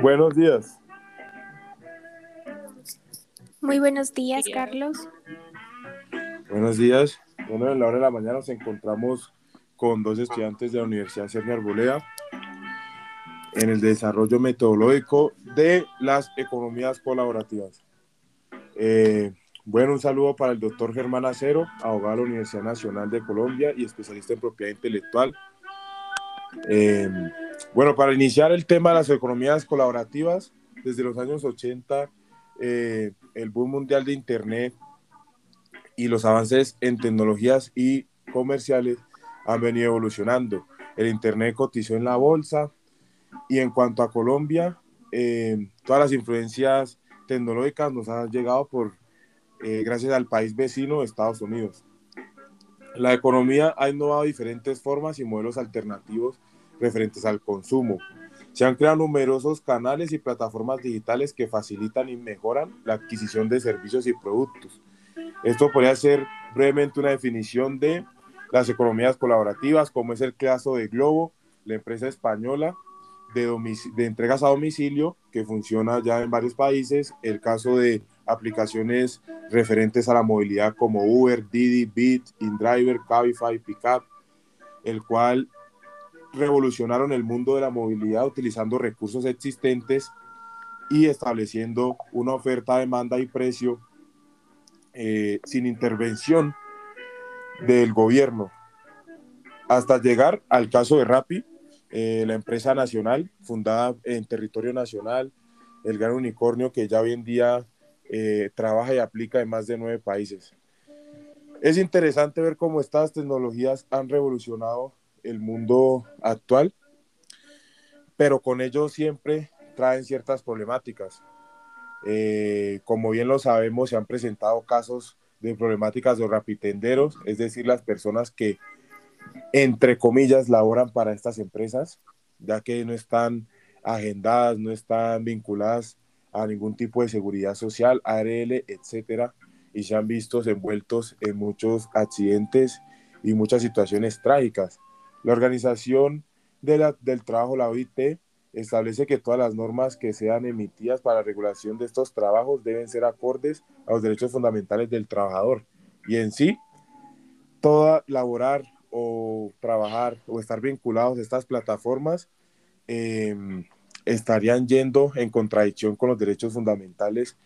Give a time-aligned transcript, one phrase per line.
[0.00, 0.80] Buenos días.
[3.60, 5.08] Muy buenos días, Carlos.
[6.50, 7.18] Buenos días.
[7.48, 9.32] Bueno, en la hora de la mañana nos encontramos
[9.76, 12.04] con dos estudiantes de la Universidad Sergio Arboleda
[13.54, 17.84] en el desarrollo metodológico de las economías colaborativas.
[18.76, 19.32] Eh,
[19.64, 23.72] bueno, un saludo para el doctor Germán Acero, abogado de la Universidad Nacional de Colombia
[23.76, 25.34] y especialista en propiedad intelectual.
[26.68, 27.08] Eh,
[27.72, 30.52] bueno, para iniciar el tema de las economías colaborativas,
[30.84, 32.10] desde los años 80,
[32.60, 34.74] eh, el boom mundial de Internet
[35.96, 38.98] y los avances en tecnologías y comerciales
[39.46, 40.66] han venido evolucionando.
[40.96, 42.70] El Internet cotizó en la bolsa
[43.48, 44.78] y en cuanto a Colombia,
[45.10, 48.92] eh, todas las influencias tecnológicas nos han llegado por,
[49.62, 51.84] eh, gracias al país vecino, Estados Unidos.
[52.94, 56.40] La economía ha innovado diferentes formas y modelos alternativos
[56.80, 57.98] referentes al consumo.
[58.52, 63.60] Se han creado numerosos canales y plataformas digitales que facilitan y mejoran la adquisición de
[63.60, 64.80] servicios y productos.
[65.42, 68.04] Esto podría ser brevemente una definición de
[68.52, 71.32] las economías colaborativas, como es el caso de Globo,
[71.64, 72.76] la empresa española
[73.34, 73.52] de,
[73.96, 79.20] de entregas a domicilio que funciona ya en varios países, el caso de aplicaciones
[79.50, 84.04] referentes a la movilidad como Uber, Didi, Bit, InDriver, Cabify, Pickup,
[84.84, 85.48] el cual
[86.34, 90.10] revolucionaron el mundo de la movilidad utilizando recursos existentes
[90.90, 93.80] y estableciendo una oferta, demanda y precio
[94.92, 96.54] eh, sin intervención
[97.66, 98.50] del gobierno,
[99.68, 101.44] hasta llegar al caso de Rappi,
[101.90, 105.32] eh, la empresa nacional fundada en territorio nacional,
[105.84, 107.64] el gran unicornio que ya hoy en día
[108.10, 110.54] eh, trabaja y aplica en más de nueve países.
[111.62, 114.92] Es interesante ver cómo estas tecnologías han revolucionado
[115.24, 116.74] el mundo actual,
[118.16, 121.22] pero con ello siempre traen ciertas problemáticas.
[122.06, 127.66] Eh, como bien lo sabemos, se han presentado casos de problemáticas de rapitenderos, es decir,
[127.66, 128.58] las personas que,
[129.52, 132.00] entre comillas, laboran para estas empresas,
[132.38, 133.46] ya que no están
[133.82, 135.98] agendadas, no están vinculadas
[136.32, 139.34] a ningún tipo de seguridad social, ARL, etcétera,
[139.72, 142.80] y se han visto envueltos en muchos accidentes
[143.22, 144.78] y muchas situaciones trágicas.
[145.24, 146.22] La Organización
[146.60, 148.18] del Trabajo, la OIT,
[148.52, 152.88] establece que todas las normas que sean emitidas para la regulación de estos trabajos deben
[152.88, 155.66] ser acordes a los derechos fundamentales del trabajador.
[156.06, 156.56] Y en sí,
[157.60, 162.28] toda laborar o trabajar o estar vinculados a estas plataformas
[162.86, 163.64] em,
[164.04, 167.36] estarían yendo en contradicción con los derechos fundamentales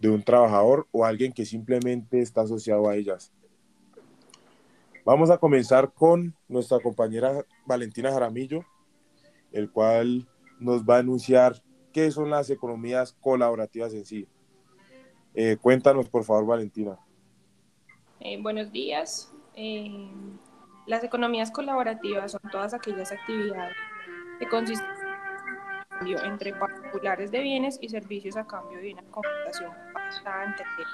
[0.00, 3.32] de un trabajador o alguien que simplemente está asociado a ellas.
[5.04, 8.64] Vamos a comenzar con nuestra compañera Valentina Jaramillo,
[9.52, 10.26] el cual
[10.58, 14.26] nos va a anunciar qué son las economías colaborativas en sí.
[15.34, 16.98] Eh, cuéntanos, por favor, Valentina.
[18.20, 19.30] Eh, buenos días.
[19.54, 20.10] Eh,
[20.86, 23.76] las economías colaborativas son todas aquellas actividades
[24.38, 24.88] que consisten
[26.00, 29.02] en entre particulares de bienes y servicios a cambio de una
[30.24, 30.86] para entender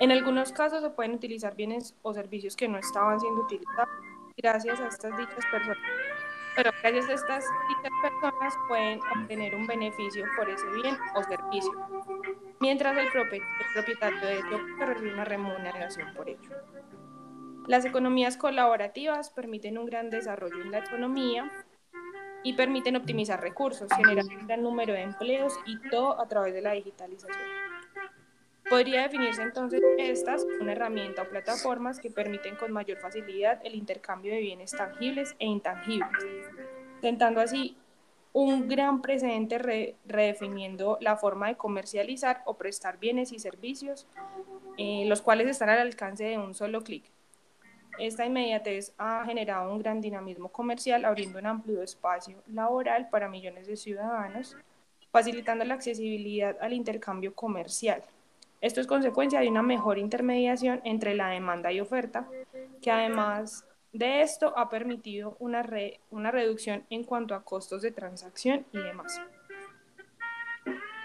[0.00, 3.90] en algunos casos se pueden utilizar bienes o servicios que no estaban siendo utilizados
[4.36, 5.78] gracias a estas dichas personas.
[6.56, 11.72] Pero gracias a estas dichas personas pueden obtener un beneficio por ese bien o servicio,
[12.60, 13.08] mientras el,
[13.74, 16.50] propietario de ello recibe una remuneración por ello.
[17.66, 21.52] Las economías colaborativas permiten un gran desarrollo en la economía
[22.42, 26.62] y permiten optimizar recursos, generar un gran número de empleos y todo a través de
[26.62, 27.59] la digitalización.
[28.70, 34.32] Podría definirse entonces estas una herramienta o plataformas que permiten con mayor facilidad el intercambio
[34.32, 36.24] de bienes tangibles e intangibles,
[37.00, 37.76] sentando así
[38.32, 44.06] un gran precedente redefiniendo la forma de comercializar o prestar bienes y servicios,
[44.78, 47.02] eh, los cuales están al alcance de un solo clic.
[47.98, 53.66] Esta inmediatez ha generado un gran dinamismo comercial, abriendo un amplio espacio laboral para millones
[53.66, 54.56] de ciudadanos,
[55.10, 58.04] facilitando la accesibilidad al intercambio comercial.
[58.60, 62.28] Esto es consecuencia de una mejor intermediación entre la demanda y oferta,
[62.82, 65.66] que además de esto ha permitido una,
[66.10, 69.20] una reducción en cuanto a costos de transacción y demás.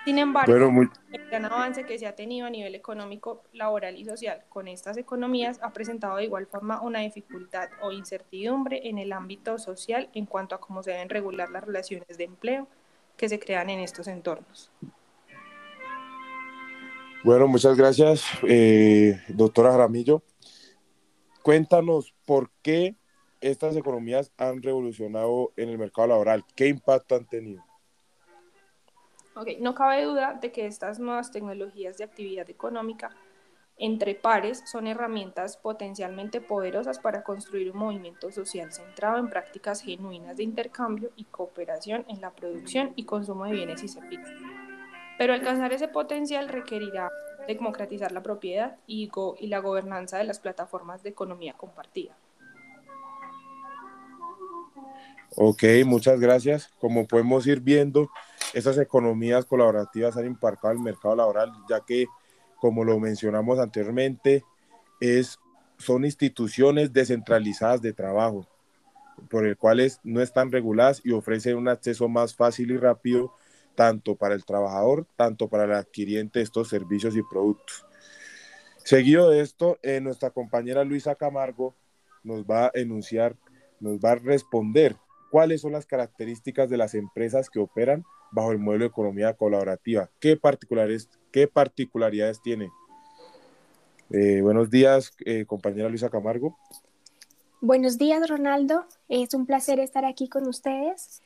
[0.05, 4.43] Sin embargo, el gran avance que se ha tenido a nivel económico, laboral y social
[4.49, 9.57] con estas economías ha presentado de igual forma una dificultad o incertidumbre en el ámbito
[9.57, 12.67] social en cuanto a cómo se deben regular las relaciones de empleo
[13.17, 14.69] que se crean en estos entornos.
[17.25, 20.21] Bueno, muchas gracias, eh, doctora Jaramillo.
[21.41, 22.95] Cuéntanos por qué
[23.41, 26.45] estas economías han revolucionado en el mercado laboral.
[26.55, 27.65] ¿Qué impacto han tenido?
[29.35, 29.59] Okay.
[29.59, 33.09] No cabe duda de que estas nuevas tecnologías de actividad económica
[33.77, 40.37] entre pares son herramientas potencialmente poderosas para construir un movimiento social centrado en prácticas genuinas
[40.37, 44.54] de intercambio y cooperación en la producción y consumo de bienes y servicios.
[45.17, 47.09] Pero alcanzar ese potencial requerirá
[47.47, 49.09] democratizar la propiedad y,
[49.39, 52.15] y la gobernanza de las plataformas de economía compartida.
[55.35, 56.69] Ok, muchas gracias.
[56.79, 58.09] Como podemos ir viendo,
[58.53, 62.07] esas economías colaborativas han impactado el mercado laboral, ya que
[62.59, 64.43] como lo mencionamos anteriormente,
[64.99, 65.37] es,
[65.77, 68.47] son instituciones descentralizadas de trabajo,
[69.29, 73.33] por el cuales no están reguladas y ofrecen un acceso más fácil y rápido
[73.75, 77.85] tanto para el trabajador, tanto para el adquiriente de estos servicios y productos.
[78.83, 81.75] Seguido de esto, eh, nuestra compañera Luisa Camargo
[82.23, 83.35] nos va a enunciar,
[83.79, 84.95] nos va a responder
[85.31, 90.09] cuáles son las características de las empresas que operan bajo el modelo de economía colaborativa,
[90.19, 92.71] qué particulares, ¿Qué particularidades tiene?
[94.09, 96.57] Eh, buenos días, eh, compañera Luisa Camargo.
[97.59, 98.85] Buenos días, Ronaldo.
[99.09, 101.21] Es un placer estar aquí con ustedes.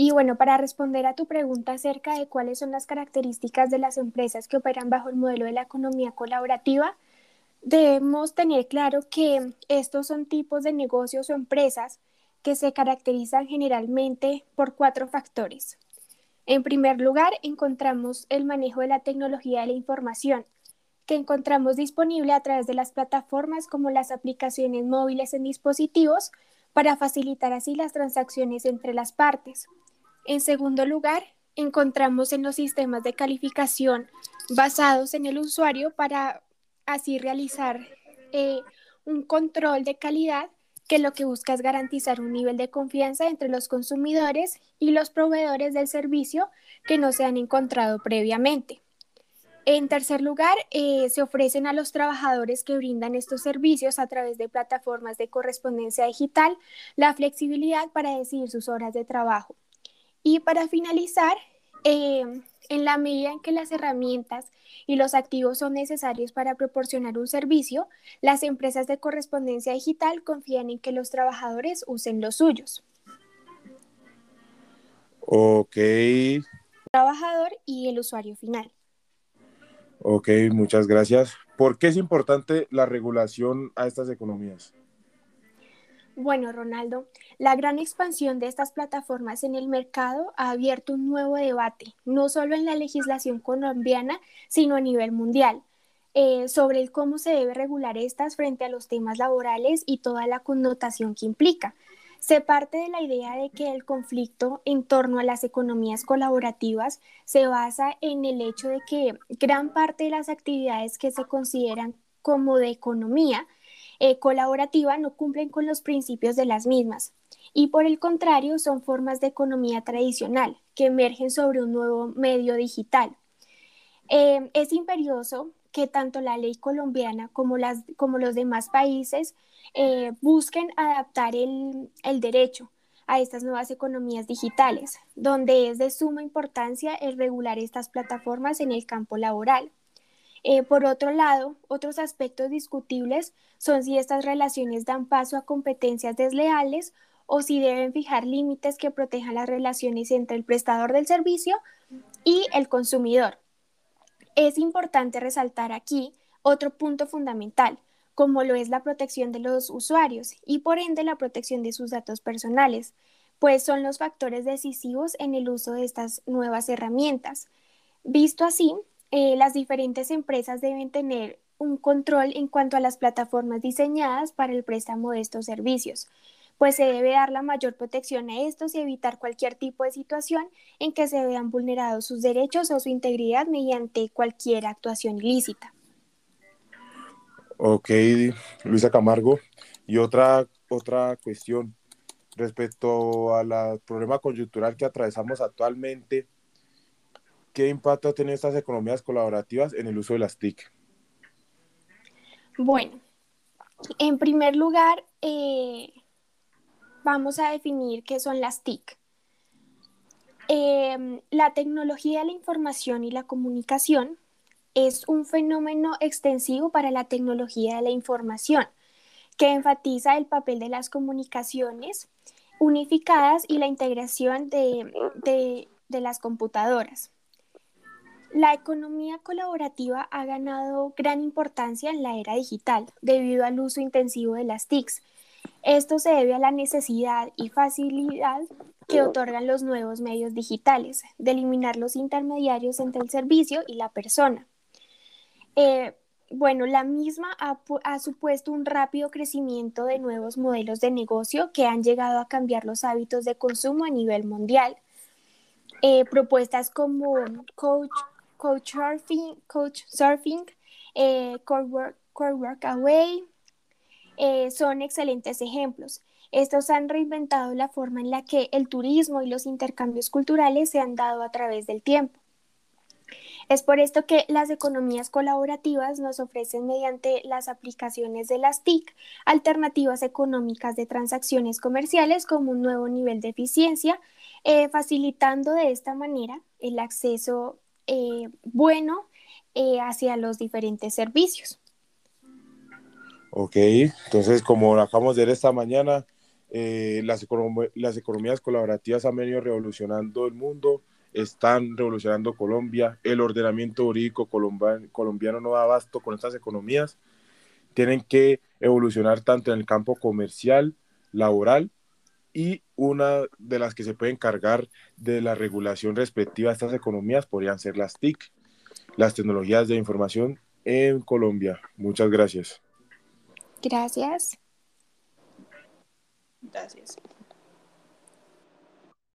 [0.00, 3.98] Y bueno, para responder a tu pregunta acerca de cuáles son las características de las
[3.98, 6.96] empresas que operan bajo el modelo de la economía colaborativa,
[7.62, 11.98] debemos tener claro que estos son tipos de negocios o empresas
[12.42, 15.78] que se caracterizan generalmente por cuatro factores.
[16.46, 20.46] En primer lugar, encontramos el manejo de la tecnología de la información,
[21.06, 26.30] que encontramos disponible a través de las plataformas como las aplicaciones móviles en dispositivos
[26.72, 29.66] para facilitar así las transacciones entre las partes.
[30.28, 31.24] En segundo lugar,
[31.56, 34.10] encontramos en los sistemas de calificación
[34.50, 36.42] basados en el usuario para
[36.84, 37.80] así realizar
[38.32, 38.60] eh,
[39.06, 40.50] un control de calidad
[40.86, 45.08] que lo que busca es garantizar un nivel de confianza entre los consumidores y los
[45.08, 46.50] proveedores del servicio
[46.84, 48.82] que no se han encontrado previamente.
[49.64, 54.36] En tercer lugar, eh, se ofrecen a los trabajadores que brindan estos servicios a través
[54.36, 56.58] de plataformas de correspondencia digital
[56.96, 59.56] la flexibilidad para decidir sus horas de trabajo.
[60.22, 61.36] Y para finalizar,
[61.84, 62.24] eh,
[62.68, 64.50] en la medida en que las herramientas
[64.86, 67.88] y los activos son necesarios para proporcionar un servicio,
[68.20, 72.84] las empresas de correspondencia digital confían en que los trabajadores usen los suyos.
[75.20, 75.76] Ok.
[76.90, 78.72] Trabajador y el usuario final.
[80.00, 81.34] Ok, muchas gracias.
[81.56, 84.72] ¿Por qué es importante la regulación a estas economías?
[86.20, 87.06] Bueno, Ronaldo,
[87.38, 92.28] la gran expansión de estas plataformas en el mercado ha abierto un nuevo debate, no
[92.28, 95.62] solo en la legislación colombiana, sino a nivel mundial,
[96.14, 100.26] eh, sobre el cómo se debe regular estas frente a los temas laborales y toda
[100.26, 101.76] la connotación que implica.
[102.18, 107.00] Se parte de la idea de que el conflicto en torno a las economías colaborativas
[107.26, 111.94] se basa en el hecho de que gran parte de las actividades que se consideran
[112.22, 113.46] como de economía
[114.00, 117.12] eh, colaborativa no cumplen con los principios de las mismas
[117.52, 122.54] y por el contrario son formas de economía tradicional que emergen sobre un nuevo medio
[122.54, 123.16] digital.
[124.08, 129.34] Eh, es imperioso que tanto la ley colombiana como, las, como los demás países
[129.74, 132.70] eh, busquen adaptar el, el derecho
[133.06, 138.70] a estas nuevas economías digitales, donde es de suma importancia el regular estas plataformas en
[138.70, 139.72] el campo laboral.
[140.44, 146.16] Eh, por otro lado, otros aspectos discutibles son si estas relaciones dan paso a competencias
[146.16, 146.92] desleales
[147.26, 151.58] o si deben fijar límites que protejan las relaciones entre el prestador del servicio
[152.24, 153.38] y el consumidor.
[154.34, 157.78] Es importante resaltar aquí otro punto fundamental,
[158.14, 161.90] como lo es la protección de los usuarios y por ende la protección de sus
[161.90, 162.94] datos personales,
[163.38, 167.48] pues son los factores decisivos en el uso de estas nuevas herramientas.
[168.04, 168.74] Visto así,
[169.10, 174.52] eh, las diferentes empresas deben tener un control en cuanto a las plataformas diseñadas para
[174.52, 176.08] el préstamo de estos servicios,
[176.56, 180.48] pues se debe dar la mayor protección a estos y evitar cualquier tipo de situación
[180.78, 185.72] en que se vean vulnerados sus derechos o su integridad mediante cualquier actuación ilícita.
[187.56, 187.90] Ok,
[188.64, 189.40] Luisa Camargo.
[189.86, 191.74] Y otra, otra cuestión
[192.36, 196.28] respecto al problema coyuntural que atravesamos actualmente
[197.52, 200.70] ¿qué impacto tienen estas economías colaborativas en el uso de las TIC?
[202.58, 203.00] Bueno,
[203.98, 205.92] en primer lugar, eh,
[207.04, 208.98] vamos a definir qué son las TIC.
[210.48, 214.18] Em, la tecnología de la información y la comunicación
[214.74, 218.66] es un fenómeno extensivo para la tecnología de la información
[219.36, 222.08] que enfatiza el papel de las comunicaciones
[222.58, 227.12] unificadas y la integración de las computadoras.
[228.32, 234.34] La economía colaborativa ha ganado gran importancia en la era digital debido al uso intensivo
[234.34, 235.02] de las TICs.
[235.62, 238.42] Esto se debe a la necesidad y facilidad
[238.86, 243.90] que otorgan los nuevos medios digitales, de eliminar los intermediarios entre el servicio y la
[243.90, 244.46] persona.
[245.56, 245.94] Eh,
[246.30, 251.82] bueno, la misma ha, supuesto un rápido crecimiento de nuevos modelos de negocio que han
[251.82, 254.76] llegado a cambiar los hábitos de consumo a nivel mundial.
[255.82, 257.14] Eh, propuestas como
[257.54, 257.90] Coach,
[258.38, 260.46] coach Surfing, Coach Surfing
[260.94, 261.94] eh, Core,
[262.34, 263.24] work, Away
[264.16, 266.02] eh, son excelentes ejemplos.
[266.32, 270.80] Estos han reinventado la forma en la que el turismo y los intercambios culturales se
[270.80, 272.18] han dado a través del tiempo.
[273.48, 278.94] Es por esto que las economías colaborativas nos ofrecen mediante las aplicaciones de las TIC
[279.24, 284.00] alternativas económicas de transacciones comerciales como un nuevo nivel de eficiencia,
[284.44, 289.08] eh, facilitando de esta manera el acceso eh, bueno
[289.54, 291.60] eh, hacia los diferentes servicios.
[293.30, 296.06] Ok, entonces como acabamos de ver esta mañana,
[296.50, 297.26] las,
[297.74, 305.40] las economías colaborativas han venido revolucionando el mundo están revolucionando Colombia, el ordenamiento jurídico colombiano,
[305.40, 306.98] no da abasto con estas economías,
[307.74, 310.74] tienen que evolucionar tanto en el campo comercial,
[311.12, 311.70] laboral
[312.38, 317.26] y una de las que se puede encargar de la regulación respectiva a estas economías
[317.26, 318.30] podrían ser las TIC,
[318.96, 321.60] las tecnologías de información en Colombia.
[321.76, 322.62] Muchas gracias.
[323.60, 324.38] Gracias.
[326.40, 326.96] Gracias.